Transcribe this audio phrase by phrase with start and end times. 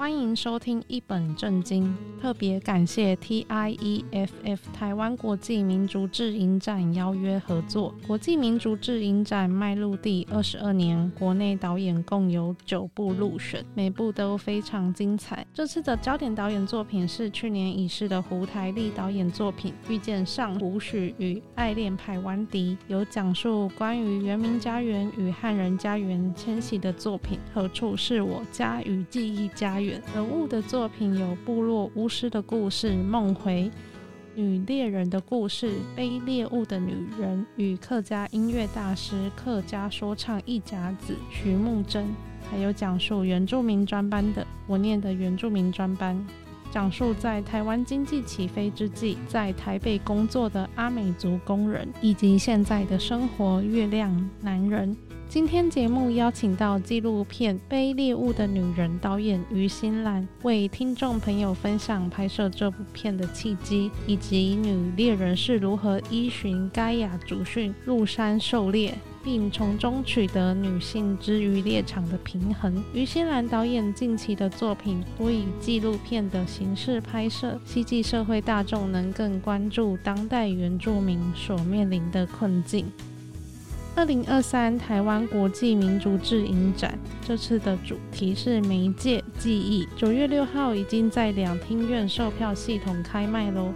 [0.00, 7.94] 欢迎收听一本正经，特别感谢 TIEFF 台湾国际民族志影展邀约合作。
[8.06, 15.46] 国际民族志影展迈入第二十二年，国内导演共有九部入选，每部都非常精彩。
[15.52, 27.38] 这次的焦点导演作品是去年已逝的胡台丽导演作品《遇见上古许与爱恋排湾笛》，有讲述关于原民家园与汉人家园迁徙的作品。
[27.52, 29.89] 何处是我家与记忆家园？
[30.14, 33.70] 人物的作品有部落巫师的故事《梦回》，
[34.34, 42.06] 女猎人的故事《背猎物的女人》，与客家音乐大师、客家说唱一甲子徐慕贞，
[42.50, 46.26] 还有讲述原住民专班的我念的原住民专班，
[46.70, 54.96] 讲述在台湾经济起飞之际，在台北工作的阿美族工人，以及现在的生活月亮男人。
[55.30, 72.82] 今天节目邀请到纪录片《背猎物的女人》导演于心兰，为听众朋友分享拍摄这部片的契机，以及女猎人是如何依循盖亚祖训入山狩猎，并从中取得女性之于猎场的平衡。
[72.92, 82.90] 于心兰导演近期的作品多以纪录片的形式拍摄，希冀社会大众能更关注当代原住民所面临的困境。
[83.96, 89.86] 二零二三台湾国际民族志影展，这次的主题是媒介记忆。
[89.96, 93.72] 九月六号已经在两厅院售票系统开卖喽。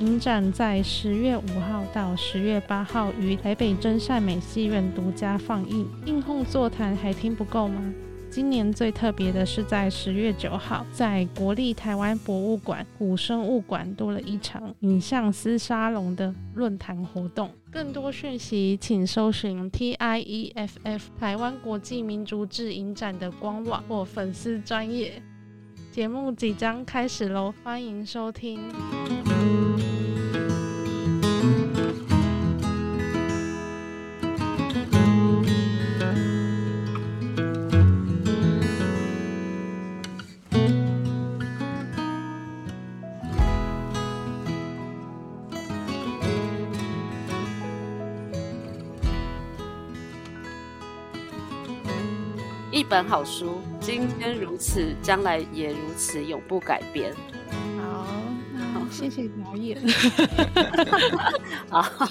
[0.00, 5.86] 影展在十月五号到十月八号于台北真善美戏院独家放映。
[6.06, 7.92] 映后座谈还听不够吗？
[8.30, 17.50] 今年最特别的是，在十月九号，在国立台湾博物馆古生物馆多了一场影像思沙龙的论坛活动。
[17.70, 25.22] 更多讯息，请搜寻 TIEFF 台湾国际民族志影展的官网或粉丝专页。
[25.92, 28.58] 节目即将开始喽，欢迎收听。
[52.78, 57.12] 一本好书，今天如此，将来也如此，永不改变。
[57.76, 58.04] 好，
[58.72, 59.76] 好， 谢谢导演。
[61.68, 62.08] 好，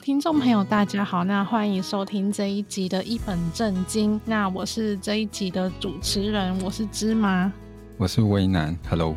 [0.00, 4.18] 听众朋友，大家好，那欢迎收听这一集的一本正经。
[4.24, 7.52] 那我是这一集的主持人，我是芝麻，
[7.98, 8.74] 我是威南。
[8.88, 9.14] Hello。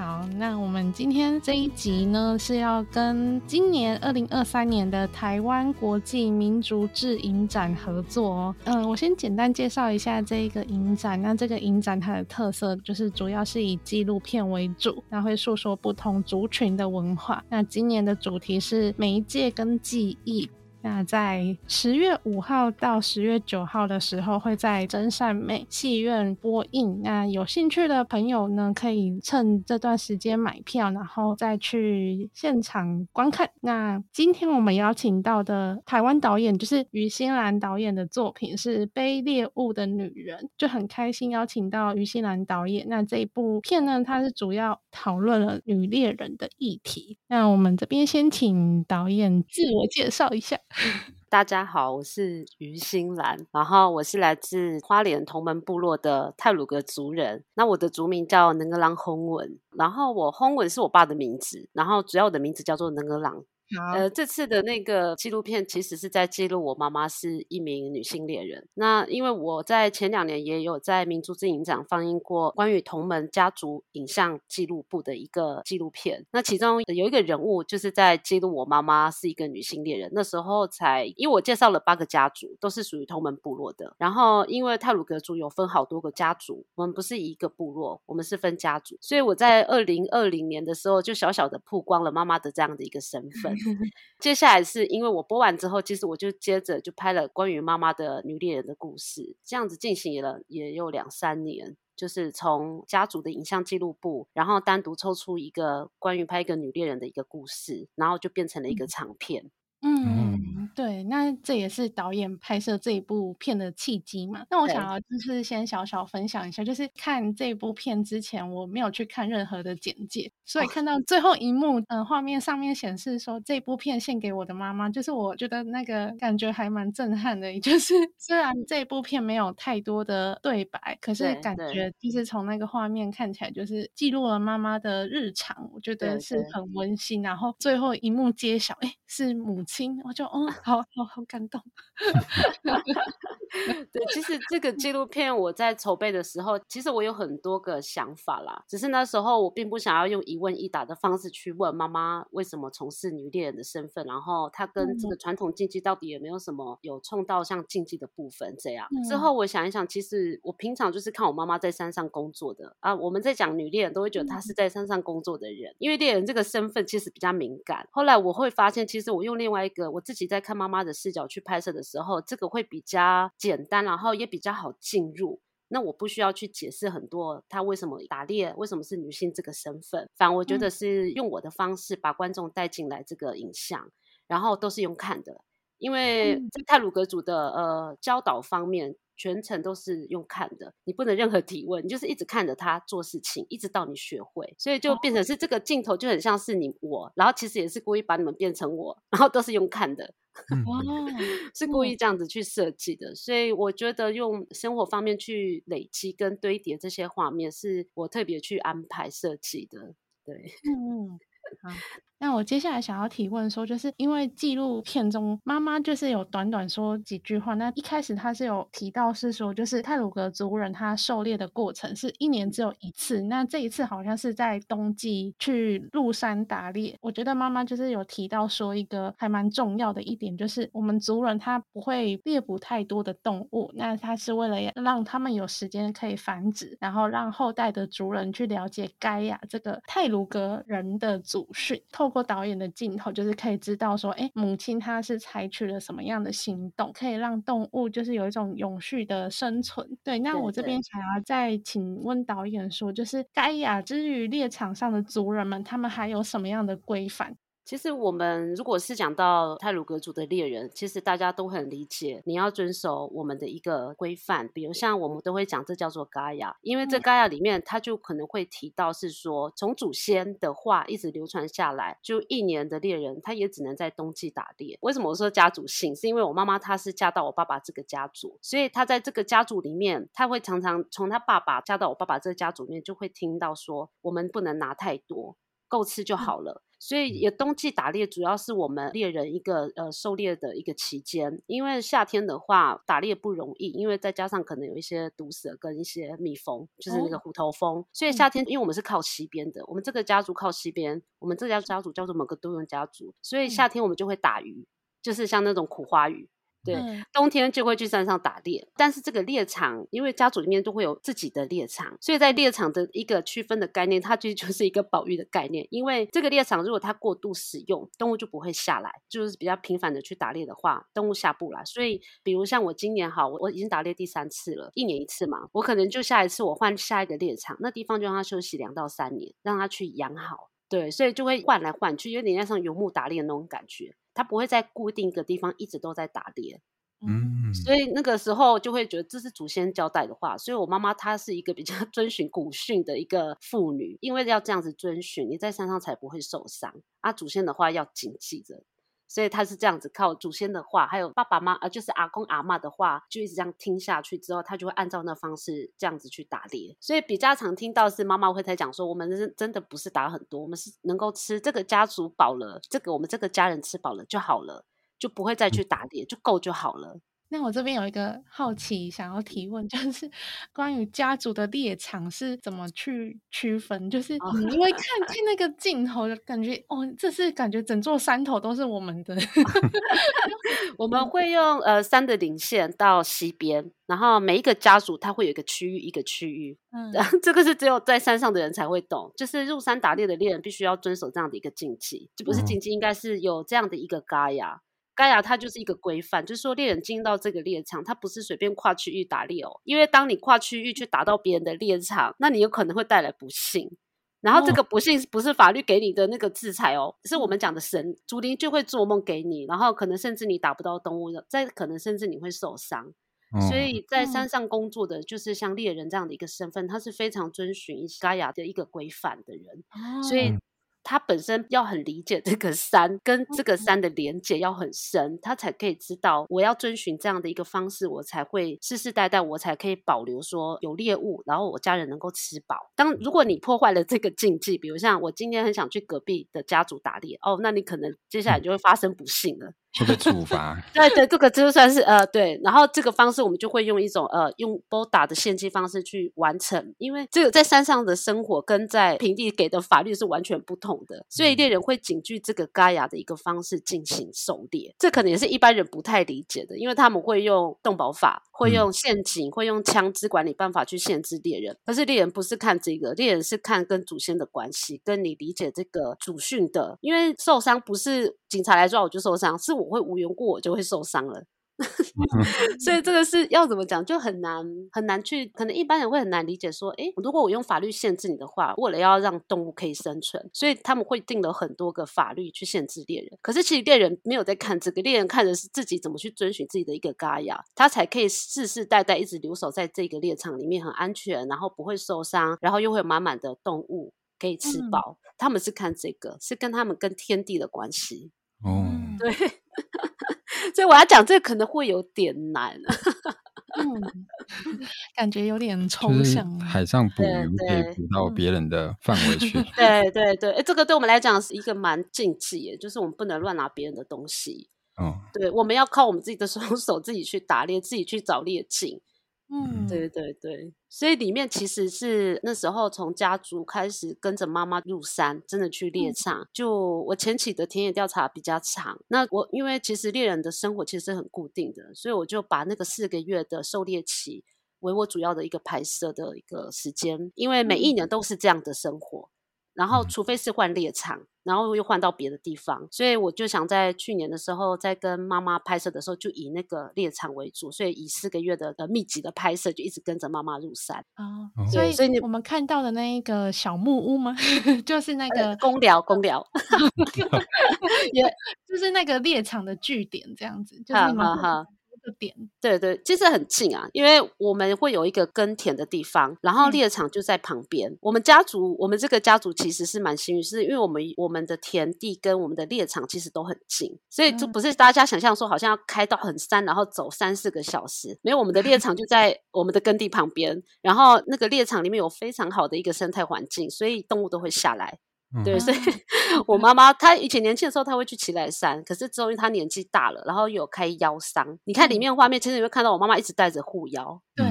[0.00, 8.56] 好，那我们今天这一集呢，是要跟今年二零二三年的台湾国际民族志影展合作哦。
[8.64, 11.20] 嗯，我先简单介绍一下这个影展。
[11.20, 17.44] 那这个影展它的特色就是主要是以纪录片为主，那会诉说不同族群的文化。
[17.50, 20.48] 那今年的主题是媒介跟记忆。
[20.82, 27.00] 那在十月五号到十月九号的时候，会在真善美戏院播映。
[27.02, 33.50] 那有兴趣的朋友呢，可以趁这段时间买票，然后再去现场观看。
[33.60, 42.86] 那今天我们邀请到的台湾导演，就是于心兰导演的作品是《背猎物的女人》，就很开心邀请到于心兰导演。
[42.88, 47.18] 那这一部片呢，它是主要讨论了女猎人的议题。
[47.28, 50.58] 那我们这边先请导演自我介绍一下。
[51.28, 57.44] 大家好，我是于心兰，然后我是来自花莲同门部落的泰鲁格族人。
[57.54, 63.44] 那我的族名叫能格朗轰文，然后我轰文是我爸的名字，然后主要的名字叫做能格朗。
[63.78, 68.68] 好呃，这次的那个纪录片其实是在记录我妈妈是一名女性猎人。
[68.74, 76.26] 那因为我在前两年也有在民族之影展放映过关于同门家族影像记录部的一个纪录片。
[76.32, 80.10] 那其中有一个人物就是在记录我妈妈是一个女性猎人。
[80.12, 83.94] 那时候才，因为我介绍了八个家族，都是属于同门部落的。
[83.98, 88.96] 然后因为泰鲁格族有分好多个家族，我们不是一个部落，我们是分家族。
[89.00, 93.59] 所以我在二零二零年的时候就小小的曝光了妈妈的这样的一个身份。
[94.18, 109.44] 接下来是因为我播完之后，其实我就接着就拍了关于妈妈的女猎人的故事，这样子进行了也有两三年，就是从家族的影像记录部，然后单独抽出一个关于拍一个女猎人的一个故事，然后就变成了一个长片。
[109.44, 109.50] 嗯，
[110.74, 114.44] 对，那这也是导演拍摄这一部片的契机嘛。
[114.48, 127.52] 那我想要就是先小小分享一下，就是看这部片之前，我没有去看任何的简介，所以看到最后一幕，嗯、哦，画、呃、面上面显示说这部片献给我的妈妈，就是我觉得那个感觉还蛮震撼的。
[127.52, 137.22] 也 就是虽然这部片没有太多的对白，可是感觉就是从那个画面看起来，就是记录了妈妈的日常，我觉得是很温馨。
[137.22, 140.00] 然后最后一幕揭晓，哎，是母亲。
[140.04, 141.60] 我就哦， 好好好感动。
[143.92, 148.64] 对，其实这个纪录片我在筹备的时候，其实我有很多个想法啦。
[148.68, 158.86] 只是那时候我并不想要用一问一答的方式去问妈妈为什么从事女猎人的身份，然后她 跟这个传统竞技到底有没有什么有冲到像竞技的部分这样。
[159.08, 162.94] 之后我想一想，其实我平常就是看我妈妈在山上工作的啊。
[162.94, 167.88] 我们在讲女猎人，都会觉得她是在山上工作的人，因为猎人这个身份其实比较敏感。
[167.90, 175.40] 后来我会发现，其实我用另外一个我自己在看妈妈的视角去拍摄的时候，这个会比较简单，然后也比较好进入。
[175.68, 180.10] 那我不需要去解释很多，她为什么打猎，为什么是女性这个身份。
[180.16, 183.92] 反而我觉得是用我的方式把观众带进来这个影像，嗯、
[184.26, 185.44] 然后都是用看的，
[185.80, 188.94] 因为在泰鲁阁族的呃教导方面。
[189.22, 200.14] 全程都是用看的，你不能任何提问，你就是一直看着他做事情，一直到你学会，所以就变成是这个镜头就很像是你我，然后其实也是故意把你们变成我，然后都是用看的，
[200.66, 200.80] 哇，
[201.54, 209.94] 是故意这样子去设计的，所以我觉得用生活方面去累积跟堆叠这些画面，是我特别去安排设计的，
[210.24, 211.20] 对，嗯，
[211.62, 211.70] 好。
[212.22, 217.54] 那我接下来想要提问说，就是因为纪录片中妈妈就是有短短说几句话。
[217.54, 223.22] 那一开始她是有提到是说，就是泰鲁格族人他狩猎的过程是一年只有一次。
[223.22, 226.94] 那这一次好像是在冬季去入山打猎。
[227.00, 241.80] 我觉得妈妈就是有提到说一个还蛮重要的一点，就是我们族人他不会猎捕太多的动物，那他是为了让他们有时间可以繁殖，然后让后代的族人去了解盖亚这个泰鲁格人的族祖训。
[241.90, 249.88] 透过导演的镜头，就是可以知道说，哎，母亲她是采取了什么样的行动，可以让动物就是有一种永续的生存。
[250.04, 257.34] 对，那我这边想要再请问导演说，就是盖亚之于猎场上的族人们，他们还有什么样的规范？
[257.70, 274.76] 其实我们如果是讲到泰鲁格族的猎人，其实大家都很理解，你要遵守我们的一个规范，比如像我们都会讲这叫做嘎雅，因为这嘎雅里面它就可能会提到是说，从祖先的话一直流传下来，就一年的猎人他也只能在冬季打猎。
[274.80, 275.94] 为什么我说家族性？
[275.94, 285.36] 是因为我妈妈她是嫁到我爸爸这个家族，所以她在这个家族里面，她会常常从她爸爸嫁到我爸爸这个家族里面，就会听到说，我们不能拿太多，
[285.68, 286.64] 够吃就好了。
[286.80, 297.84] 所以也冬季打猎主要是我们猎人一个呃狩猎的一个期间，因为夏天的话打猎不容易，因为再加上可能有一些毒蛇跟一些蜜蜂，就是那个虎头蜂。
[297.92, 304.66] 所以夏天因为我们是靠西边的，我们这个家族靠西边，我们这家家族叫做某个多用家族，所以夏天我们就会打鱼，
[305.02, 306.30] 就是像那种苦花鱼。
[306.64, 306.76] 对，
[307.12, 315.66] 冬天就会去山上打猎，但是这个猎场，因为家族里面都会有自己的猎场，所以在猎场的一个区分的概念，它其实就是一个保育的概念。
[315.70, 321.64] 因为这个猎场如果它过度使用，动物就不会下来，就是比较频繁的去打猎的话，动物下不来。
[321.64, 330.50] 所以，比如像我今年好，我我已经打猎第三次了，一年一次嘛，我可能就下一次我换下一个猎场，那地方就让它休息两到三年，让它去养好。
[330.70, 333.94] 对，所以就会换来换去，有点像游牧打猎的那种感觉。
[334.14, 336.60] 它不会在固定一个地方一直都在打猎，
[337.00, 340.36] 嗯，所以那个时候就会觉得这是祖先交代的话。
[340.38, 347.12] 所以我妈妈她是一个比较 遵循古训的一个妇女，因为要这样子遵循，你在山上才不会受伤啊。
[347.12, 348.62] 祖先的话要谨记着。
[349.10, 356.76] 所以他是这样子靠祖先的话，还有爸爸妈呃，就是阿公阿妈的话，就一直这样听下去之后，他就会按照那方式这样子去打猎。
[356.78, 364.64] 所以比较常听到是妈妈会在讲说，我们是真的不是打很多，我们是能够吃这个家族饱了，这个我们这个家人吃饱了就好了，
[364.96, 367.00] 就不会再去打猎，就够就好了。
[367.32, 370.10] 那我这边有一个好奇想要提问， 就是
[370.52, 373.88] 关于家族的猎场是怎么去区分？
[373.88, 379.16] 就是因为看看那个镜头的感觉，哦，这是感觉整座山头都是我们的。
[380.76, 394.62] 我们会用呃山的领线到西边，然后每一个家族它会有一个区域一个区域，嗯，这个是只有在山上的人才会懂，就是入山打猎的猎人必须要遵守这样的一个禁忌，就不是禁忌，应该是有这样的一个嘎呀。
[395.00, 403.74] 盖亚它就是一个规范，就是说猎人进到这个猎场，他不是随便跨区域打猎哦，因为当你跨区域去打到别人的猎场，那你有可能会带来不幸。
[404.20, 412.92] 然后这个不幸不是法律给你的那个制裁哦，是我们讲的神，祖灵就会做梦给你，然后可能甚至你打不到动物的，再可能甚至你会受伤。
[413.48, 419.64] 所以在山上工作的就是像猎人这样的一个身份，他是非常遵循盖亚的一个规范的人，
[420.02, 420.34] 所以。
[420.82, 432.56] 他本身要很理解这个山跟这个山的连接要很深，他才可以知道我要遵循这样的一个方式，我才会世世代代我才可以保留说有猎物，然后我家人能够吃饱。
[432.74, 439.52] 当如果你破坏了这个禁忌，比如像我今天很想去隔壁的家族打猎，哦，那你可能接下来就会发生不幸了。
[439.78, 440.60] 会被处罚？
[440.74, 471.24] 对对，这个就算是呃对，然后这个方式我们就会用一种呃用拨打的献祭方式去完成，因为这个在山上的生活跟在平地给的法律是完全不同的，所以猎人会谨据这个嘎牙的一个方式进行狩猎，这可能也是一般人不太理解的，因为他们会用动保法，会用陷阱，会用枪支管理办法去限制猎人，可是猎人不是看这个，猎人是看跟祖先的关系，跟你理解这个祖训的，因为受伤不是警察来抓我就受伤，是我会无缘故我就会受伤了，
[472.58, 483.18] 所以这个是要怎么讲就很难很难去，可能一般人会很难理解说，诶，如果我用法律限制你的话，为了要让动物可以生存，所以他们会定了很多个法律去限制猎人。
[483.20, 494.96] 可是其实猎人没有在看这个，猎人看的是自己怎么去遵循自己的一个嘎亚，他才可以世世代代一直留守在这个猎场里面，很安全，然后不会受伤，然后又会有满满的动物可以吃饱。
[494.98, 498.12] 嗯、他们是看这个，是跟他们跟天地的关系。
[498.42, 498.64] 哦，
[498.98, 499.12] 对，
[500.54, 502.56] 所以我要讲这个可能会有点难，
[503.58, 503.80] 嗯，
[504.96, 506.38] 感觉有点抽象。
[506.40, 514.48] 海上捕鱼可以捕到别人的范围去，对对对，哎，这个对我们来讲是一个蛮禁忌的，就是我们不能乱拿别人的东西。
[514.76, 518.80] 哦，对，我们要靠我们自己的双手，自己去打猎，自己去找猎径。
[519.32, 526.22] 嗯，对对对，所以里面其实是那时候从家族开始跟着妈妈入山，真的去猎场。
[526.22, 534.24] 嗯、就我前期的田野调查比较长，那我因为其实猎人的生活其实是很固定的，所以我就把那个四个月的狩猎期
[534.58, 539.10] 为我主要的一个拍摄的一个时间，因为每一年都是这样的生活。
[539.52, 550.84] 然后，除非是换猎场，然后又换到别的地方，所以我就想在去年的时候，在跟妈妈拍摄的时候，就以那个猎场为主，所以以四个月的呃密集的拍摄，就一直跟着妈妈入山。
[550.96, 554.16] 哦，所以所以你我们看到的那一个小木屋吗？
[554.64, 556.26] 就是那个公寮，公寮，
[557.92, 558.02] 也
[558.48, 560.98] 就是那个猎场的据点，这样子，就是你
[561.92, 567.70] 点，对对，其实很近啊，因为我们会有一个耕田的地方，然后猎场就在旁边。
[567.70, 577.98] 嗯、我们家族，我们这个家族其实是蛮幸运，是因为我们我们的田地跟我们的猎场其实都很近，所以就不是大家想象说好像要开到很山，然后走三四个小时。
[578.02, 584.78] 没有，我们的猎场就在 我们的耕地旁边，然后那个猎场里面有非常好的一个生态环境，所以动物都会下来。
[585.24, 585.56] 对，所以
[586.26, 591.26] 我妈妈她以前年轻的时候，她会去奇来山，可是之后因为她年纪大了，然后有开腰伤。
[591.44, 594.00] 你看里面画面，其实你会看到我妈妈一直带着护腰。
[594.14, 594.29] 对。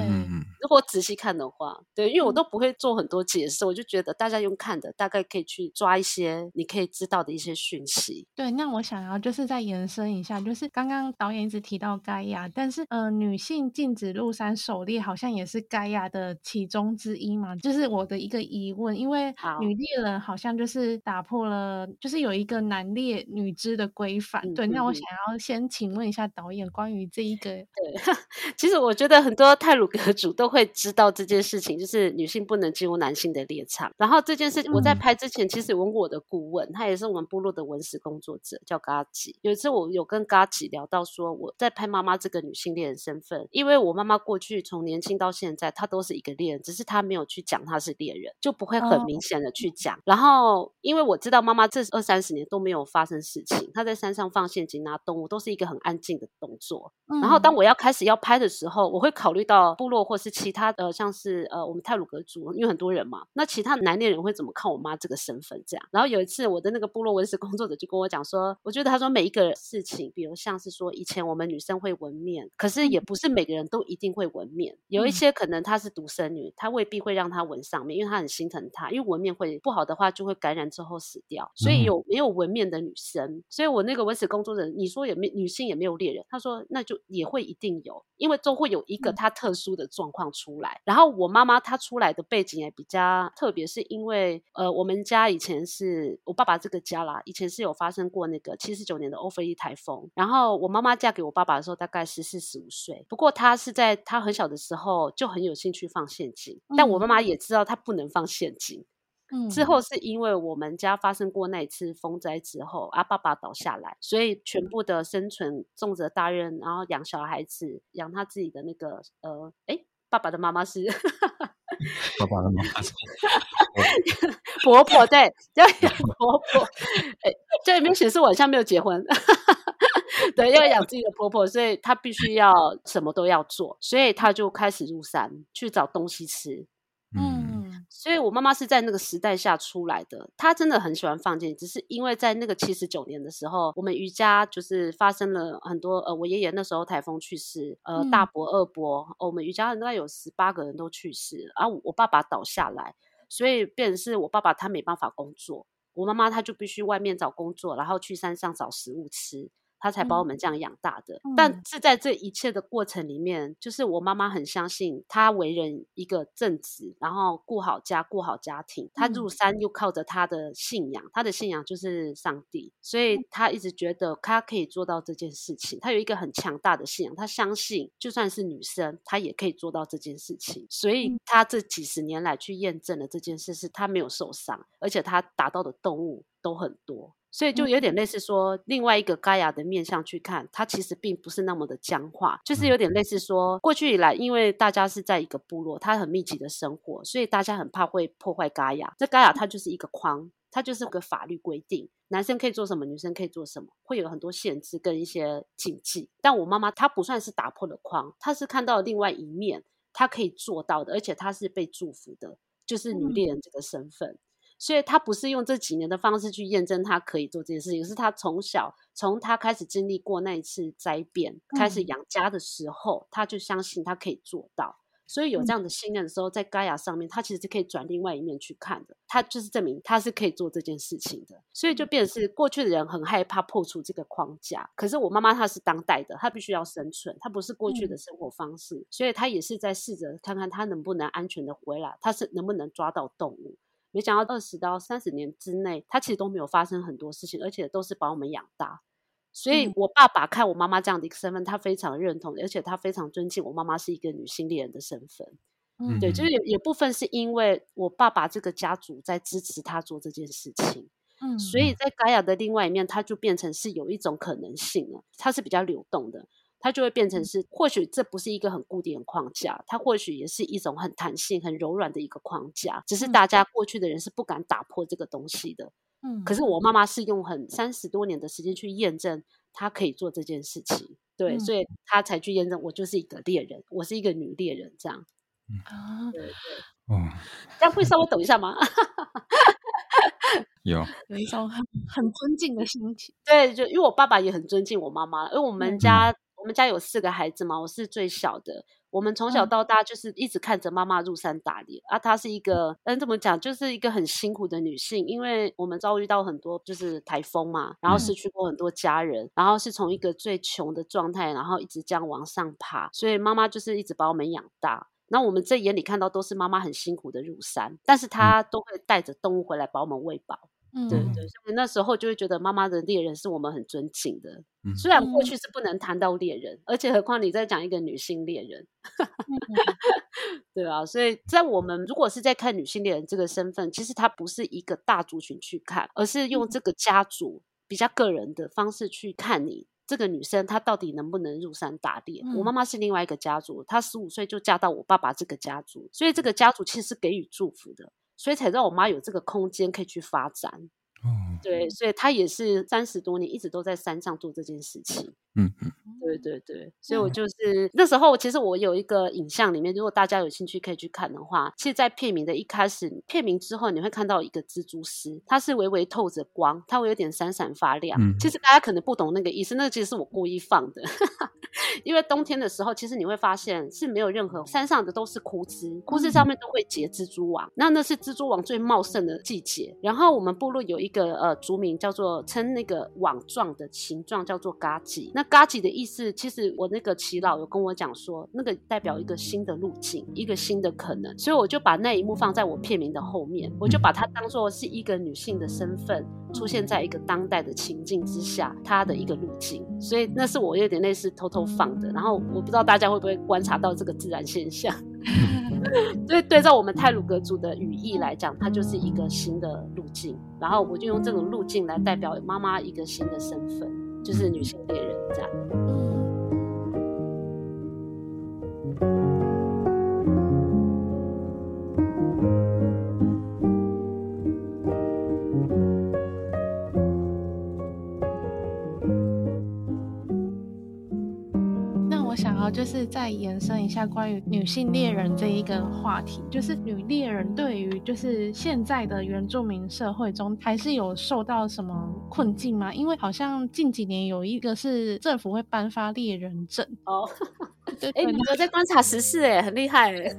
[0.60, 8.26] 如果仔细看的话，对，因为我都不会做很多解释，嗯、我就觉得大家用看的，大概可以去抓一些你可以知道的一些讯息。
[8.34, 24.42] 对，那我想要就是再延伸一下，就是刚刚导演一直提到盖亚，但是呃，女性禁止入山狩猎，好像也是盖亚的其中之一嘛，就是我的一个疑问，因为女猎人好像就是打破了，就是有一个男猎女织的规范。
[24.44, 27.66] 嗯、对，那我想要先请问一下导演关于这一个，对，
[28.58, 33.90] 其实我觉得很多泰鲁格族都会知道这件事情，就是女性不能进入男性的猎场。
[33.96, 39.36] 然后这件事，我在拍之前，其实问过我的顾问，他也是我们部落的文史工作者，叫嘎吉。
[39.42, 49.98] 有一次我有跟嘎吉聊到，说我在拍妈妈这个女性猎人身份，因为我妈妈过去从年轻到现在，她都是一个猎人，只是她没有去讲她是猎人，就不会很明显的去讲。
[50.04, 56.92] 然后因为我知道妈妈这二三十年都没有发生事情，她在山上放陷阱拿动物都是一个很安静的动作。
[57.22, 60.70] 然后当我要开始要拍的时候，我会考虑到部落或是其他。
[60.72, 65.60] 的，像是呃，我们泰鲁格族，因为很多人嘛，那其他男猎人会怎么看我妈这个身份？
[65.66, 83.42] 这样，然后有一次，我的那个部落文史工作者就跟我讲说，我觉得他说每一个事情，比如像是说以前我们女生会纹面，可是也不是每个人都一定会纹面，有一些可能她是独生女，她未必会让她纹上面，因为她很心疼她，因为纹面会不好的话就会感染之后死掉，所以有没有纹面的女生？
[83.48, 86.24] 所以我那个文史工作者，你说也没女性也没有猎人？
[86.28, 100.10] 他说那就也会一定有，因为都会有一个她特殊的状况出来，然后我妈妈她出来的背景也比较特别，是因为呃，我们家以前是我爸爸这个家啦，以前是有发生过那个七十九年的欧菲利台风。
[100.14, 103.04] 然后我妈妈嫁给我爸爸的时候，大概十四十五岁。
[103.08, 108.84] 不过她是在她很小的时候就很有兴趣放陷阱，但我妈妈也知道她不能放陷阱。
[109.32, 119.78] 嗯，之后是因为我们家发生过那一次风灾之后，啊，爸爸倒下来，所以全部的生存重责大任，然后养小孩子，养他自己的那个呃，哎，
[120.10, 120.84] 爸爸的妈妈是，
[122.18, 122.92] 爸爸的妈妈是
[124.62, 126.60] 婆婆，对，要养婆婆，
[127.22, 127.32] 哎，
[127.64, 129.02] 这里面显示我好像没有结婚。
[130.36, 132.52] 对，要养自己的婆婆，所以她必须要
[132.84, 136.66] 什么都要做，所以她就开始入山去找东西吃。
[137.16, 137.49] 嗯，
[137.92, 152.94] 所以我妈妈是在那个时代下出来的，她真的很喜欢放箭，只是因为在那个七十九年的时候，我们余家就是发生了很多呃，我爷爷那时候台风去世，呃，大伯、二伯，哦、我们余家大概有十八个人都去世，然后我爸爸倒下来，
[153.28, 159.50] 所以变成是我爸爸他没办法工作，我妈妈她就必须外面找工作，然后去山上找食物吃。
[159.80, 168.90] 他才把我们这样养大的，嗯、但是在这一切的过程里面，就是我妈妈很相信他为人一个正直，然后顾好家，顾好家庭。
[168.94, 175.78] 他入山又靠着他的信仰，他的信仰就是上帝，所以他一直觉得他可以做到这件事情。
[175.80, 180.66] 他有一个很强大的信仰，他相信就算是女生，她也可以做到这件事情。
[180.68, 187.14] 所以他这几十年来去验证了这件事，是她没有受伤，而且她打到的动物都很多。
[187.30, 198.94] 所以就有点类似说，另外一个嘎亚的面向去看，它其实并不是那么的僵化，就是有点类似说，过去以来，因为大家是在一个部落，它很密集的生活，所以大家很怕会破坏嘎亚。
[198.98, 206.08] 这嘎亚它就是一个框，它就是个法律规定，男生可以做什么，女生可以做什么，会有很多限制跟一些禁忌。
[206.20, 214.18] 但我妈妈她不算是打破了框，她是看到了另外一面，她可以做到的，而且她是被祝福的，就是女猎人这个身份。
[214.60, 224.76] 所以他不是用这几年的方式去验证他可以做这件事情，是他从小从他开始经历过那一次灾变，开始养家的时候，他就相信他可以做到。
[225.06, 228.96] 所以有这样的信任的时候，在盖亚上面，他其实是可以转另外一面去看的。
[229.08, 231.42] 他就是证明他是可以做这件事情的。
[231.52, 243.56] 所以就变成是过去的人很害怕破除这个框架，可是我妈妈她是当代的，她必须要生存，她不是过去的生活方式，所以她也是在试着看看她能不能安全的回来，她是能不能抓到动物。
[243.92, 248.82] 没想到二十到三十年之内，他其实都没有发生很多事情，而且都是把我们养大。
[249.32, 255.38] 所以，我爸爸看我妈妈这样的一个身份，他非常认同，而且他非常尊敬我妈妈是一个女性猎人的身份。
[255.78, 260.88] 嗯，对，就是有有部分是因为我爸爸这个家族在支持他做这件事情。
[261.20, 266.26] 嗯，所以在盖亚的另外一面，他就变成是有一种可能性了，它是比较流动的。
[266.60, 272.84] 它就会变成是，或许这不是一个很固定的框架，它或许也是一种很弹性、很柔软的一个框架。
[272.86, 275.72] 只是大家过去的人是不敢打破这个东西的。
[276.02, 280.96] 嗯，可是我妈妈是用很三十多年的时间去验证，她可以做这件事情。
[281.16, 285.04] 对，所以她才去验证，我就是一个猎人，我是一个女猎人，这样。
[285.64, 286.30] 啊，对对。
[286.86, 286.96] 哦，
[287.58, 288.54] 这样会稍微抖一下吗？
[290.64, 293.14] 有有一种很很尊敬的心情。
[293.24, 296.14] 对，就因为我爸爸也很尊敬我妈妈，因为我们家。
[296.40, 298.64] 我们家有四个孩子嘛，我是最小的。
[298.88, 305.06] 我们从小到大就是一直看着妈妈入山打猎，啊，她是一个，嗯，怎么讲，就是一个很辛苦的女性。
[305.06, 312.88] 因为我们遭遇到很多就是台风嘛，然后失去过很多家人，嗯、然后是从一个最穷的状态，然后一直这样往上爬。
[312.92, 314.88] 所以妈妈就是一直把我们养大。
[315.12, 320.49] 那我们在眼里看到都是妈妈很辛苦的入山，但是她都会带着动物回来把我们喂饱。
[320.72, 324.42] 嗯，对对，所以那时候就会觉得妈妈的猎人是我们很尊敬的。
[324.62, 328.66] 嗯，虽然过去是不能谈到猎人，而且何况你在讲一个女性猎人，
[330.54, 342.22] 对啊，所以在我们如果是在看女性猎人这个身份，其实它不是一个大族群去看，而是用这个家族比较个人的方式去看你这个女生，她到底能不能入山打猎。
[342.24, 347.92] 嗯，我妈妈是另外一个家族，她十五岁就嫁到我爸爸这个家族，所以这个家族其实是给予祝福的。
[348.20, 350.52] 所以才让我妈有这个空间可以去发展，
[351.42, 368.00] 对，所以他也是三十多年一直都在山上做这件事情，嗯嗯，对对对，所以我就是、嗯、那时候，其实我有一个影像里面，如果大家有兴趣可以去看的话，其实，在片名的一开始，片名之后你会看到一个蜘蛛丝，它是微微透着光，它会有点闪闪发亮。
[368.00, 370.82] 嗯、其实大家可能不懂那个意思，那个其实是我故意放的。
[371.84, 379.76] 因为冬天的时候，其实你会发现是没有任何山上的都是枯枝，枯枝上面都会结蜘蛛网，那那是蜘蛛网最茂盛的季节。
[379.82, 401.44] 然后我们部落有一个呃族名叫做称那个网状的形状叫做嘎吉，那嘎吉的意思，其实我那个耆老有跟我讲说，那个代表一个新的路径，一个新的可能，所以我就把那一幕放在我片名的后面，我就把它当做是一个女性的身份出现在一个当代的情境之下，她的一个路径，所以那是我有点类似偷偷。
[401.50, 404.72] 放的，然后我不知道大家会不会观察到这个自然现象。
[406.06, 410.16] 对，对照我们泰鲁格族的语义来讲，它就是一个新的路径。
[410.40, 413.70] 然后我就用这种路径来代表妈妈一个新的身份，
[414.02, 415.30] 就是女性猎人这样。
[432.20, 441.74] 想要就是再延伸一下关于女性猎人这一个话题，就是女猎人对于就是现在的原住民社会中，还是有受到什么
[442.10, 442.74] 困境吗？
[442.74, 447.08] 因为好像近几年有一个是政府会颁发猎人证哦。
[447.94, 450.16] 哎，你有在观察时事哎，很厉害 哎。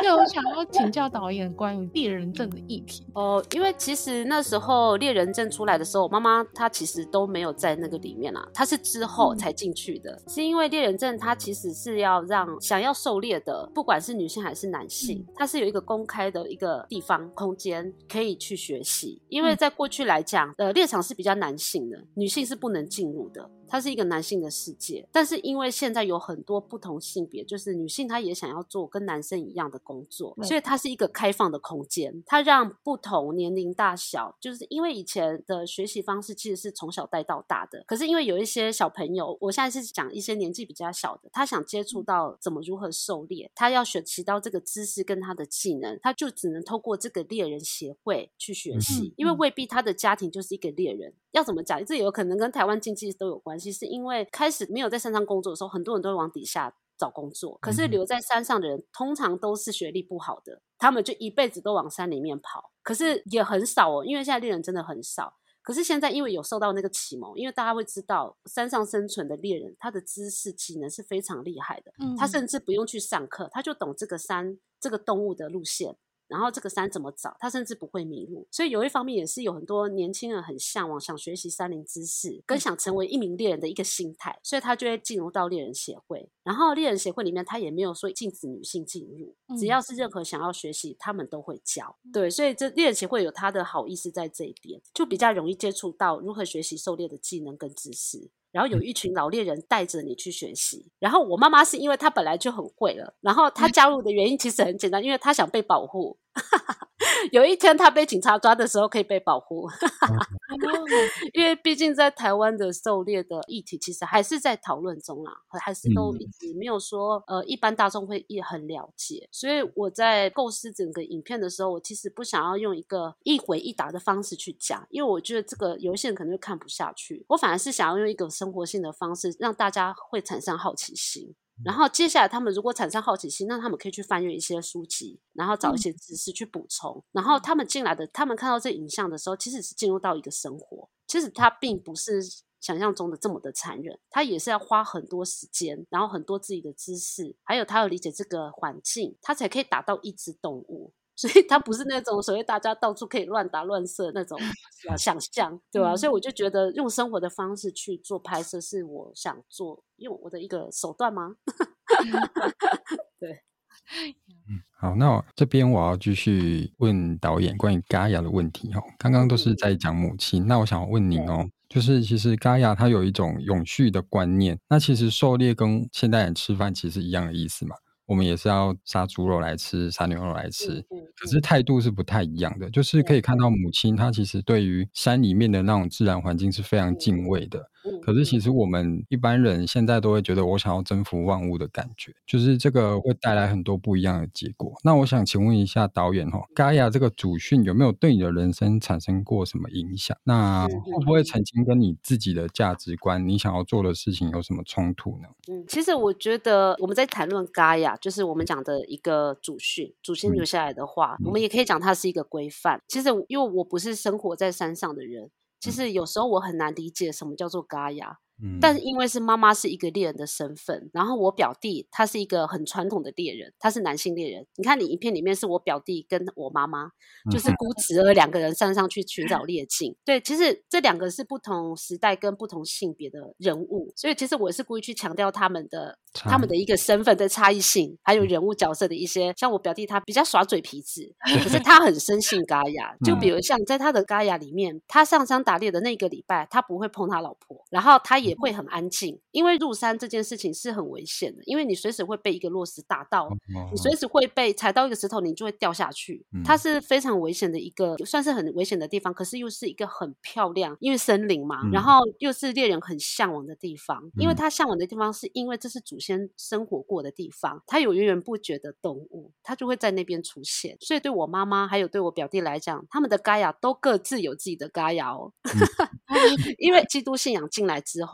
[0.00, 3.06] 对，我想要请教导演关于猎人证的议题。
[3.14, 23.48] 哦，因为其实那时候猎人证出来的时候，妈妈她其实都没有在那个里面啊，她是之后才进去的，嗯、是因为猎人证它其实是要让想要狩猎的，不管是女性还是男性，它是有一个公开的一个地方空间可以去学习，因为在过去来讲，呃，猎场是比较男性的，女性是不能进入的。
[23.74, 53.63] 它是一个男性的世界，但是因为现在有很多不同性别，就是女性她也想要做跟男生一样的工作，所以它是一个开放的空间，它让不同年龄大小，就是因为以前的学习方式其实是从小带到大的，可是因为有一些小朋友，我现在是讲一些年纪比较小的，他想接触到怎么如何狩猎，他要学习到这个知识跟他的技能，他就只能透过这个猎人协会去学习，因为未必他的家庭就是一个猎人，要怎么讲，这有可能跟台湾经济都有关系。
[53.64, 57.56] 其实因为开始没有在山上工作的时候，很多人都会往底下找工作。
[57.62, 62.70] 可是留在山上的人，通常都是学历不好的，他们就一辈子都往山里面跑。
[62.82, 65.34] 可是也很少哦，因为现在猎人真的很少。
[65.62, 71.90] 可是现在因为有受到那个启蒙，因为大家会知道山上生存的猎人，他的知识技能是非常厉害的。
[72.00, 75.96] 嗯他甚至不用去上课，他就懂这个山这个动物的路线。
[76.28, 78.46] 然后这个山怎么找，他甚至不会迷路。
[78.50, 86.28] 所以有一方面也是有很多年轻人很向往，想学习山林知识，跟想成为一名猎人的一个心态，所以他就会进入到猎人协会。
[86.42, 91.96] 然后猎人协会里面，他也没有说禁止女性进入，只要是任何想要学习，他们都会教。
[92.12, 98.30] 对，所以这猎人协会有他的好意思在这一点，就比较容易接触到如何学习狩猎的技能跟知识。
[98.54, 100.86] 然后有一群老猎人带着你去学习。
[101.00, 106.16] 然后我妈妈是因为她本来就很会了，然后她加入的原因其实很简单，因为她想被保护。
[107.32, 109.68] 有一天他被警察抓的时候，可以被保护，
[111.32, 119.28] 因为毕竟在台湾的狩猎的议题，其实还是在讨论中啦，还是都一直没有说呃，一般大众会也很了解。
[119.32, 127.24] 所以我在构思整个影片的时候，我其实不想要用一个一回一答的方式去讲，因为我觉得这个有些人可能会看不下去。
[127.28, 131.34] 我反而是想要用一个生活性的方式，让大家会产生好奇心。
[131.62, 136.96] 然后接下来，他们如果产生好奇心，那他们可以去翻阅一些书籍，然后找一些知识去补充。
[136.96, 140.88] 嗯、然后他们进来的，他们看到这影像的时候，其实是进入到一个生活。
[141.06, 142.20] 其实它并不是
[142.60, 150.92] 想象中的这么的残忍，他也是要花很多时间，然后很多自己的知识，还有他要理解这个环境，他才可以打到一只动物。
[151.16, 154.38] 所以它不是那种所谓大家到处可以乱打乱射那种
[154.98, 155.96] 想象，对吧？
[155.96, 161.36] 所以我就觉得用生活的方式去做拍摄，是我想做用我的一个手段吗？
[163.20, 163.30] 对，
[164.48, 168.82] 嗯，好，那我这边我要继续问导演关于嘎亚的问题哦。
[168.98, 177.76] 刚刚都是在讲母亲，那我想问您哦，就是其实嘎亚它有一种永续的观念，那其实狩猎跟现代人吃饭其实一样的意思嘛？
[178.06, 180.84] 我们也是要杀猪肉来吃，杀牛肉来吃，
[181.16, 182.70] 可是态度是不太一样的。
[182.70, 187.70] 就是可以看到母亲她其实对于山里面的那种自然环境是非常敬畏的。
[188.02, 194.72] 可是其实我们一般人现在都会觉得，我想要征服万物的感觉，就是这个会带来很多不一样的结果。
[194.82, 200.16] 那我想请问一下导演哈，嘎亚这个祖训有没有对你的人生产生过什么影响？
[200.24, 205.28] 那会不会曾经跟你自己的价值观、你想要做的事情有什么冲突呢？
[205.48, 212.80] 嗯，其实我觉得我们在谈论嘎亚，就是我们讲的一个祖训，祖先留下来的话，嗯、我们也可以讲它是一个规范。
[212.88, 215.30] 其实因为我不是生活在山上的人。
[215.64, 218.18] 其实有时候我很难理解什么叫做嘎亚。
[218.42, 224.44] 嗯，但是因为是妈妈是一个猎人的身份，然后我表弟他是一个很传统的猎人，他是男性猎人。
[224.56, 226.90] 你看你影片里面是我表弟跟我妈妈，
[227.30, 229.94] 就是孤侄儿两个人上上去寻找猎境。
[230.04, 239.32] 对，其实这两个是不同时代跟不同性别的人物，所以其实我是故意去强调他们的他们的一个身份的差异性，还有人物角色的一些。
[239.36, 242.96] 像我表弟他比较耍嘴皮子， 可是他很生性嘎雅。
[243.04, 248.23] 就比如像在他的嘎雅里面，他上山打猎的那个礼拜，他不会碰他老婆，然后他。
[248.24, 253.28] 也会很安静，因为入山这件事情是很危险的，因为你随时会被一个落石打到，
[253.70, 256.24] 你随时会被踩到一个石头，你就会掉下去。
[256.44, 270.76] 它是非常危险的一个，算是很危险的地方，可是又是一个很漂亮，因为森林嘛，然后又是猎人很向往的地方，因为他向往的地方是因为这是祖先生活过的地方，他有源源不绝的动物，他就会在那边出现。
[270.80, 275.32] 所以对我妈妈还有对我表弟来讲，他们的嘎雅都各自有自己的嘎雅哦，
[276.58, 278.13] 因为基督信仰进来之后。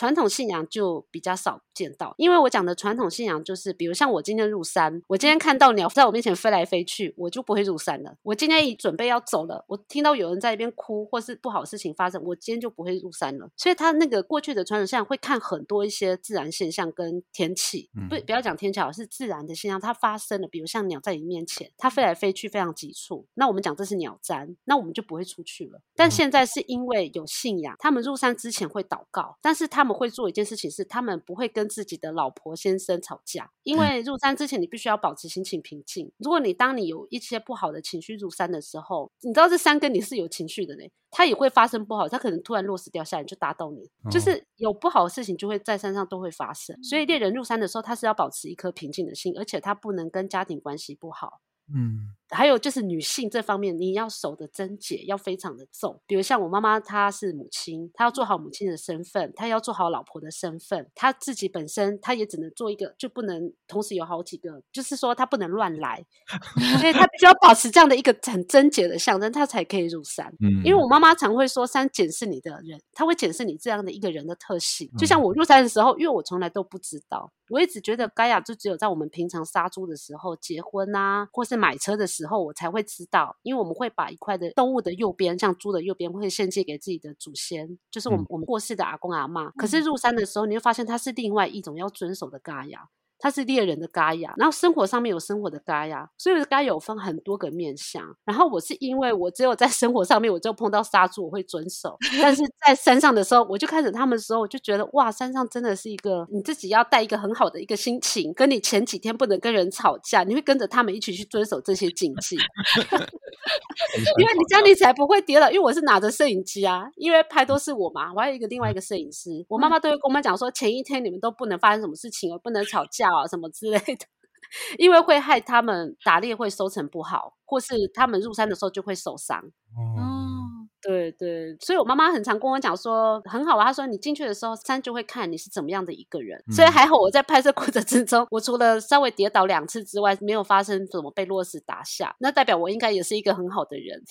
[0.00, 8.14] 传统信仰就比较少见到，因为我讲的传统信仰就是，比如像我今天入山，我今天看到鸟在我面前飞来飞去，我就不会入山了。
[8.22, 13.48] 我今天一准备要走了，我听到有人在一边哭，或是不好的事情发生，我今天就不会入山了。
[13.56, 25.80] 所以他那个过去的传统信仰会看很多一些自然现象跟天气，不不要讲天气，是自然的现象，它发生了，比如像鸟在你面前，它飞来飞去非常急促，那我们讲这是鸟瞻，那我们就不会出去了。
[25.96, 36.10] 但现在是因为有信仰，他们入山之前会祷告，但是他们会做一件事情是，他们不会跟自己的老婆先生吵架，因为入山之前你必须要保持心情平静。
[36.18, 46.76] 如果你当你有一些不好的情绪入山的时候，你知道这山跟你是有情绪的呢，它也会发生不好，它可能突然落石掉下来就打到你，就是有不好的事情就会在山上都会发生。
[46.82, 51.40] 所以猎人入山的时候，他是要保持一颗平静的心，而且他不能跟家庭关系不好。
[51.72, 52.16] 嗯。
[52.30, 56.00] 还有就是女性这方面，你要守的贞洁要非常的重。
[56.06, 60.90] 比如像我妈妈，她是母亲，她要做好母亲的身份，她要做好老婆的身份。
[60.94, 64.62] 她自己本身，她也只能做一个，就不能同时有好几个。
[64.72, 66.04] 就是说，她不能乱来，
[66.80, 70.26] 所以她必须要保持这样的一个很贞洁的象征，她才可以入山。
[70.40, 74.90] 嗯，因为我妈妈常会说，山检视你的人，她会检视你这样的一个人的特性。
[74.98, 89.50] 就像我入山的时候，因为我从来都不知道，我一直觉得盖亚就只有在我们平常杀猪的时候、结婚啊，或是买车的时候，我才会知道，因为我们会把一块的动物的右边，像猪的右边，会献祭给自己的祖先，就是我们我们过世的阿公阿嬷。
[89.56, 92.88] 可是入山的时候，你会发现它是另外一种要遵守的嘎雅。
[93.20, 98.02] 它是猎人的嘎雅，然后生活上面有生活的嘎雅，所以嘎有分很多个面相。
[98.24, 101.90] 然后我是因为我只有在生活上面，我就碰到杀猪，我会遵守；
[102.22, 112.36] 但是在山上的时候，我就开始他们的时候，我就觉得哇，山上真的是一个你自己要带一个很好的一个心情，跟你前几天不能跟人吵架，你会跟着他们一起去遵守这些禁忌，
[114.18, 115.50] 因为你这样你才不会跌倒。
[115.50, 123.09] 因为我是拿着摄影机啊，因为拍都是我嘛，我还有一个另外一个摄影师，我妈妈都会跟我们讲说，前一天你们都不能发生什么事情，而不能吵架。
[123.18, 124.06] 啊，什么之类的，
[124.78, 129.38] 因为会害他们打猎会收成不好，或是他们入山的时候就会受伤。
[129.38, 133.66] 哦，对对，所以我妈妈很常跟我讲说，很好啊。
[133.66, 136.42] 她说你进去的时候，山就会看你是怎么样的一个人。
[136.50, 144.02] 所以还好我在拍摄过程之中，我除了稍微跌倒两次之外，没有发生怎么被落石打下，那代表我应该也是一个很好的人。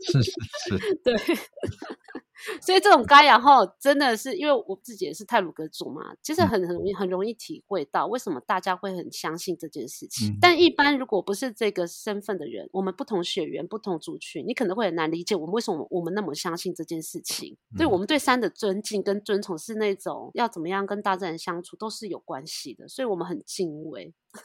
[0.00, 1.14] 是是是， 对。
[2.60, 10.32] 所以这种嘎雅后真的是因为我自己也是泰鲁阁族嘛，其实很很容易很容易体会到为什么大家会很相信这件事情。
[10.32, 17.56] 嗯、但一般如果不是这个身份的人，我们不同血缘、不同族群，你可能会很难理解我们为什么我们那么相信这件事情。
[17.74, 24.12] 嗯、对我们对山的尊敬跟尊崇是那种要怎么样跟大自然相处都是有关系的，所以我们很敬畏。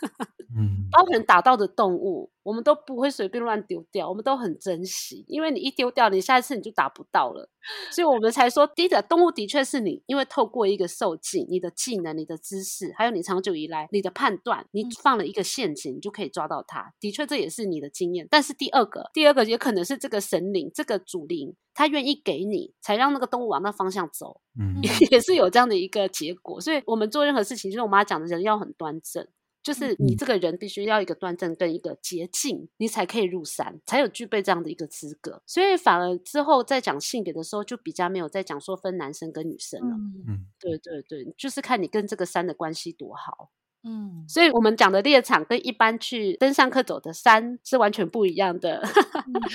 [0.55, 7.49] 嗯，包含打到的动物，我们都不会随便乱丢掉，我们都很珍惜，因为你一丢掉，你下一次你就打不到了，
[7.91, 16.93] 所以我们才说，第一个动物的确是你，因为透过一个受精，你的技能、你的知识，还有你长久以来你的判断，你放了一个陷阱，你就可以抓到它。
[16.99, 18.27] 的确，这也是你的经验。
[18.29, 26.59] 但是第二个，第二个也可能是这个神灵、这个主灵，他愿意给你，才让那个动物往那方向走，嗯， 也是有这样的一个结果。
[26.61, 29.27] 所以我们做任何事情，就是我妈讲的人要很端正。
[29.61, 35.41] 就是你这个人必须要一个端正跟一个洁净，你才可以入山，才有具备这样的一个资格。
[35.45, 39.95] 所以反而之后在讲性别的时候，就比较没有在讲说分男生跟女生了。
[40.27, 43.51] 嗯，对对对，就是看你跟这个山的关系多好。
[43.83, 48.83] 嗯，所以我们讲的猎场跟一般去登山客走的山是完全不一样的。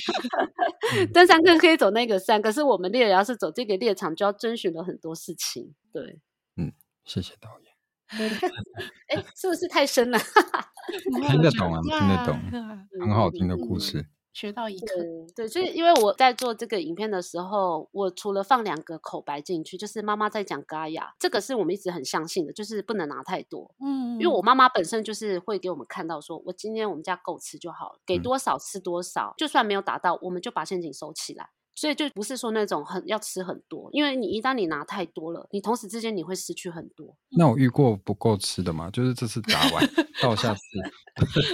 [1.13, 5.75] 登山客可以走那个山，可是我们猎人要是走这个猎场，就要遵循了很多事情。
[5.93, 6.21] 对，
[6.57, 6.73] 嗯，
[7.05, 7.64] 谢谢导演。
[8.09, 10.19] 哎， 是不是太深了？
[11.31, 12.39] 听得懂啊，听得懂，
[13.01, 14.87] 很好听的故事， 学到一课。
[15.35, 23.75] 对，所以因为我在做这个影片的时候，我除了放两个口白进去，就是妈妈在讲嘎雅，这个是我们一直很相信的，就是不能拿太多。
[23.81, 31.51] 嗯，因为我妈妈本身就是会给我们看到，说我今天我们家够吃就好了，给多少吃多少，就算没有达到，我们就把陷阱收起来。
[31.75, 37.15] 所以就不是说那种很要吃很多，因为你一旦你拿太多了，你同时之间你会失去很多。
[37.37, 38.89] 那我遇过不够吃的吗？
[38.93, 39.85] 就是这次打完
[40.23, 40.61] 到下次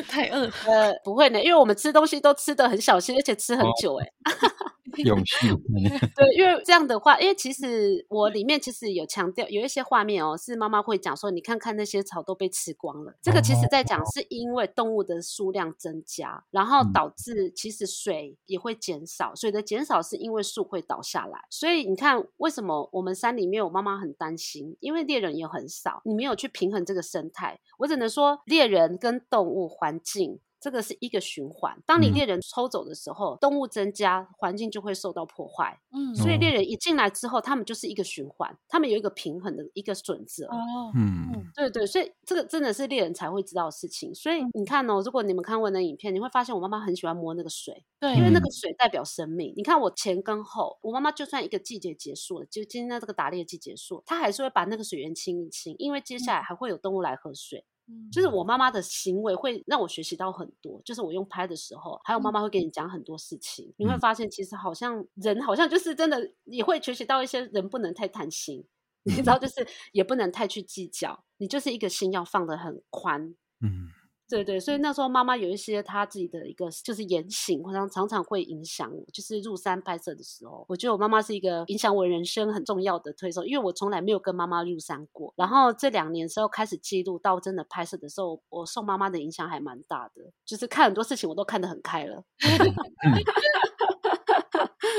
[0.09, 0.45] 太饿。
[0.67, 4.13] 呃，不会呢，因为我们吃东西都吃的很小心，而且吃很久哎。
[4.99, 5.49] 永续。
[6.17, 13.15] 对，因为这样的话，因为其实我里面其实有强调有一些画面哦，是妈妈会讲说，你看看那些草都被吃光了。
[13.23, 21.41] 这个其实在讲是因为动物的数量增加，然后导致其实水也会减少，水的减少是因为树会倒下来。
[21.51, 24.77] 所以你看，为什么我们山里面我妈妈很担心？
[24.81, 27.61] 因为猎人也很少，你没有去平衡这个生态。
[27.79, 30.41] 我只能说，猎人跟动物环境。
[30.61, 31.77] 这个是一个循环。
[31.87, 35.81] 当你猎人抽走的时候，嗯、动物增加，环境就会受到破坏。
[35.93, 40.47] 嗯，所以猎人一进来之后，他们就是一个循环，他们有一个平衡的一个准则。
[40.47, 44.15] 哦，嗯，对对，所以这个真的是猎人才会知道的事情。
[44.15, 49.55] 所以你看哦，如果你们看过那影片，你会发现我妈妈很喜欢摸那个水，对，因为那个水代表生命。
[49.57, 57.65] 你看我前跟后，我妈妈就算一个季节结束了，就今天这个打猎季结束，她还是会把那个水源清一清，因为接下来还会有动物来喝水。
[58.13, 68.61] 就是我妈妈的行为会让我学习到很多，就是我用拍的时候，还有妈妈会给你讲很多事情，嗯、你会发现其实好像人好像就是真的也会学习到一些人不能太贪心，
[69.05, 73.89] 嗯、你知道， 就是也不能太去计较，你就是一个心要放得很宽，嗯。
[74.31, 79.05] 对对，所以那时候妈妈有一些她自己的一个就是言行，好像常常会影响我。
[79.13, 85.35] 就是入山拍摄的时候，我觉得我妈妈是一个影响我人生很重要的推手，因为我从来没有跟妈妈入山过。
[85.37, 92.23] 然后这两年时候开始记录到真的拍摄的时候，我受妈妈的影响还蛮大的，就是看很多事情我都看得很开了。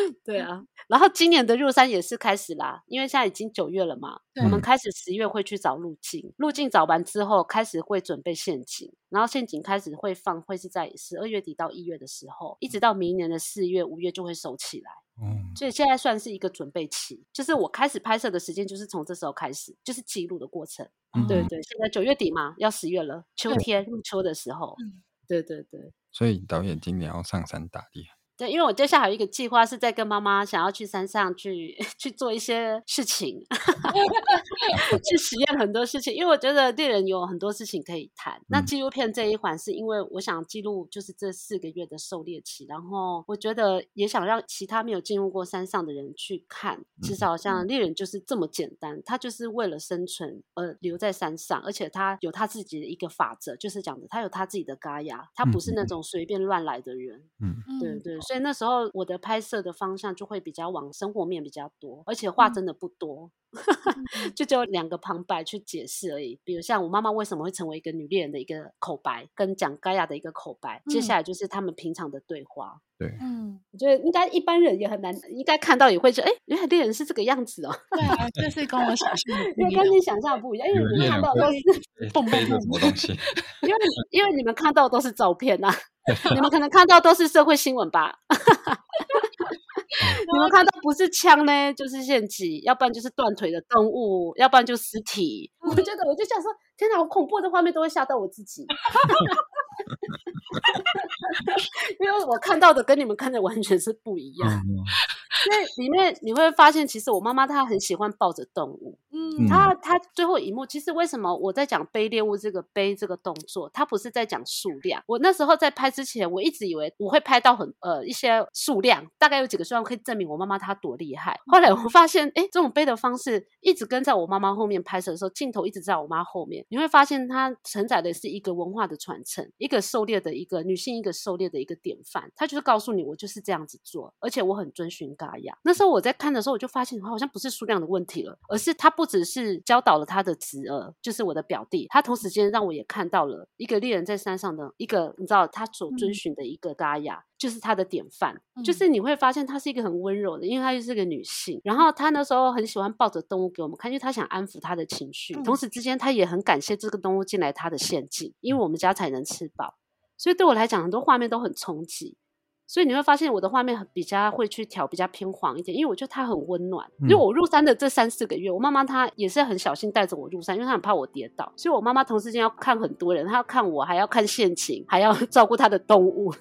[0.23, 14.91] 对啊，然后今年的入山也是开始啦，因为现在已经九月了嘛，我们开始十月会去找路径，路径找完之后，开始会准备陷阱，然后陷阱开始会放，会是在十二月底到一月的时候，一直到明年的四月、五月就会收起来。
[15.21, 20.87] 嗯，所以现在算是一个准备期，就是我开始拍摄的时间就是从这时候开始，就是记录的过程。
[21.13, 24.75] 嗯、对对，现在九月底嘛，要十月了，秋天入秋的时候。
[25.27, 25.93] 对对对。
[26.11, 28.05] 所以导演今年要上山打猎。
[28.41, 33.39] 对，因为我接下来有一个计划，是在跟妈妈想要去山上去 去做一些事情，
[35.07, 36.11] 去实验很多事情。
[36.11, 38.41] 因为我觉得猎人有很多事情可以谈。
[38.47, 57.21] 那纪录片这一环，是因为我想记录就是这四个月的狩猎期，然后我觉得也想让其他没有进入过山上的人去看，至少像猎人就是这么简单，他就是为了生存而留在山上，而且他有他自己的一个法则，就是讲的他有他自己的嘎牙，他不是那种随便乱来的人。
[57.39, 58.19] 嗯，对对。
[58.31, 63.29] 所以那时候我的拍摄的方向就会比较往生活面比较多，而且话真的不多。
[64.15, 72.79] 嗯就只有两个旁白去解释而已，比如像我妈妈为什么会成为一个女猎人的一个口白，跟讲盖亚的一个口白，接下来就是他们平常的对话。
[72.97, 77.75] 对，嗯，我觉得应该一般人也很难，应该看到也会觉得，哎，原来猎人是这个样子哦。
[77.91, 81.59] 对啊，这是跟我想象， 因为跟你想象不一样，因为你们看到都是
[82.13, 83.11] 蹦蹦蹦什么东西，
[83.63, 83.75] 因为
[84.11, 85.69] 因为你们看到都是照片呐，
[86.33, 88.15] 你们可能看到都是社会新闻吧。
[90.31, 95.51] 你们看到不是枪呢，就是陷阱，要不然就是断腿的动物，要不然就尸体。
[95.59, 98.65] 我觉得，我就想说，天哪，好恐怖的画面都会吓到我自己。
[101.99, 104.61] 因为我看到的跟你们看的完全是不一样。
[105.43, 108.97] 因为里面你会发现，其实我妈妈她很喜欢抱着动物。
[109.11, 115.01] 嗯，她她最后一幕，其实为什么我在讲背猎物这个背这个动作，她不是在讲数量。
[115.07, 121.39] 我那时候在拍之前，我一直以为我会拍到很呃一些数量，大概有几个数量可以证明我妈妈她多厉害。
[121.47, 132.31] 后来我发现，哎，这种背的方式一直跟在我妈妈后面拍摄的时候，镜头一直在我妈后面，你会发现它承载的是一个文化的传承，一个狩猎的一个女性，一个狩猎的一个典范。
[132.35, 135.57] 她就是告诉你，我就是这样子做，而且我很遵循嘎雅。
[135.63, 151.59] 那时候我在看的时候，我就发现好像不是数量的问题了，而是他不只是教导了他的侄儿，就是我的表弟，他同时间让我也看到了一个猎人在山上的一个，你知道他所遵循的一个嘎雅，嗯、就是他的典范，嗯、就是你会发现她是一个很温柔的，因为她就是个女性。
[151.63, 159.73] 然后她那时候很喜欢抱着动物给我们看，因为她想安抚她的情绪，嗯、同时之间她也很感谢这个动物进来她的陷阱，因为我们家才能吃饱。
[160.15, 162.15] 所以对我来讲，很多画面都很冲击。
[162.67, 166.87] 所以你会发现我的画面比较会去调比较偏黄一点，因为我觉得它很温暖。
[167.01, 171.51] 因为我入山的这三四个月，我妈妈她也是很小心带着我入山，因为她很怕我跌倒。
[171.57, 176.31] 所以我妈妈同时间要看很多人，她要看我，还要看陷阱，还要 照顾她的动物。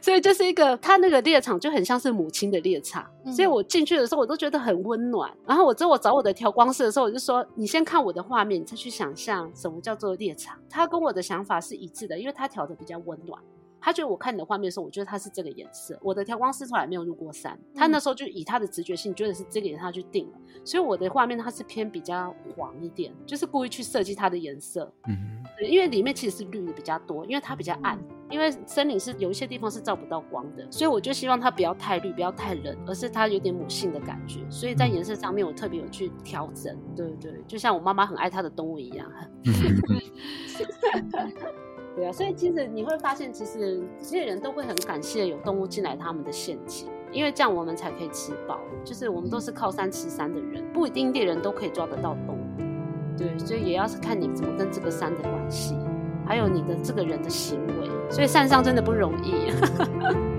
[0.00, 3.04] 所以就是一个，他那个猎场就很像是母亲的猎场。
[3.34, 5.32] 所以我进去的时候，我都觉得很温暖。
[5.46, 13.40] 然后我之后我找我的调光师的时候，我就说：“你先看我的画面，你再去想象什么叫做猎场。”他跟我的想法是一致的，因为他调的比较温暖。
[13.82, 15.98] 他觉得我看你的画面的时候，我觉得它是这个颜色。
[16.00, 20.38] 我的调光师从来没有入过山，他那时候就以他的直觉性觉得是这个颜色，他去定了。
[20.64, 24.90] 所以我的画面它是偏比较黄一点，就是故意去设计它的颜色。
[25.08, 27.98] 嗯，因为里面其实是绿的比较多，因为它比较暗。
[28.30, 34.40] 因为森林是有一些地方是照不到光的，所以我就希望它不要太绿，不要太冷，而是它有点母性的感觉。
[34.48, 36.74] 所以在颜色上面，我特别有去调整。
[36.96, 39.06] 对对，就像我妈妈很爱她的动物一样。
[41.94, 48.60] 对啊，所以其实你会发现，其实这些人都会很感谢有动物进来他们的陷阱，因为这样我们才可以吃饱。
[48.82, 53.18] 就是我们都是靠山吃山的人，不一定猎人都可以抓得到动物。
[53.18, 55.76] 对，所以也要是看你怎么跟这个山的关系，
[56.26, 57.90] 还有你的这个人的行为。
[58.10, 59.52] 所以山上真的不容易。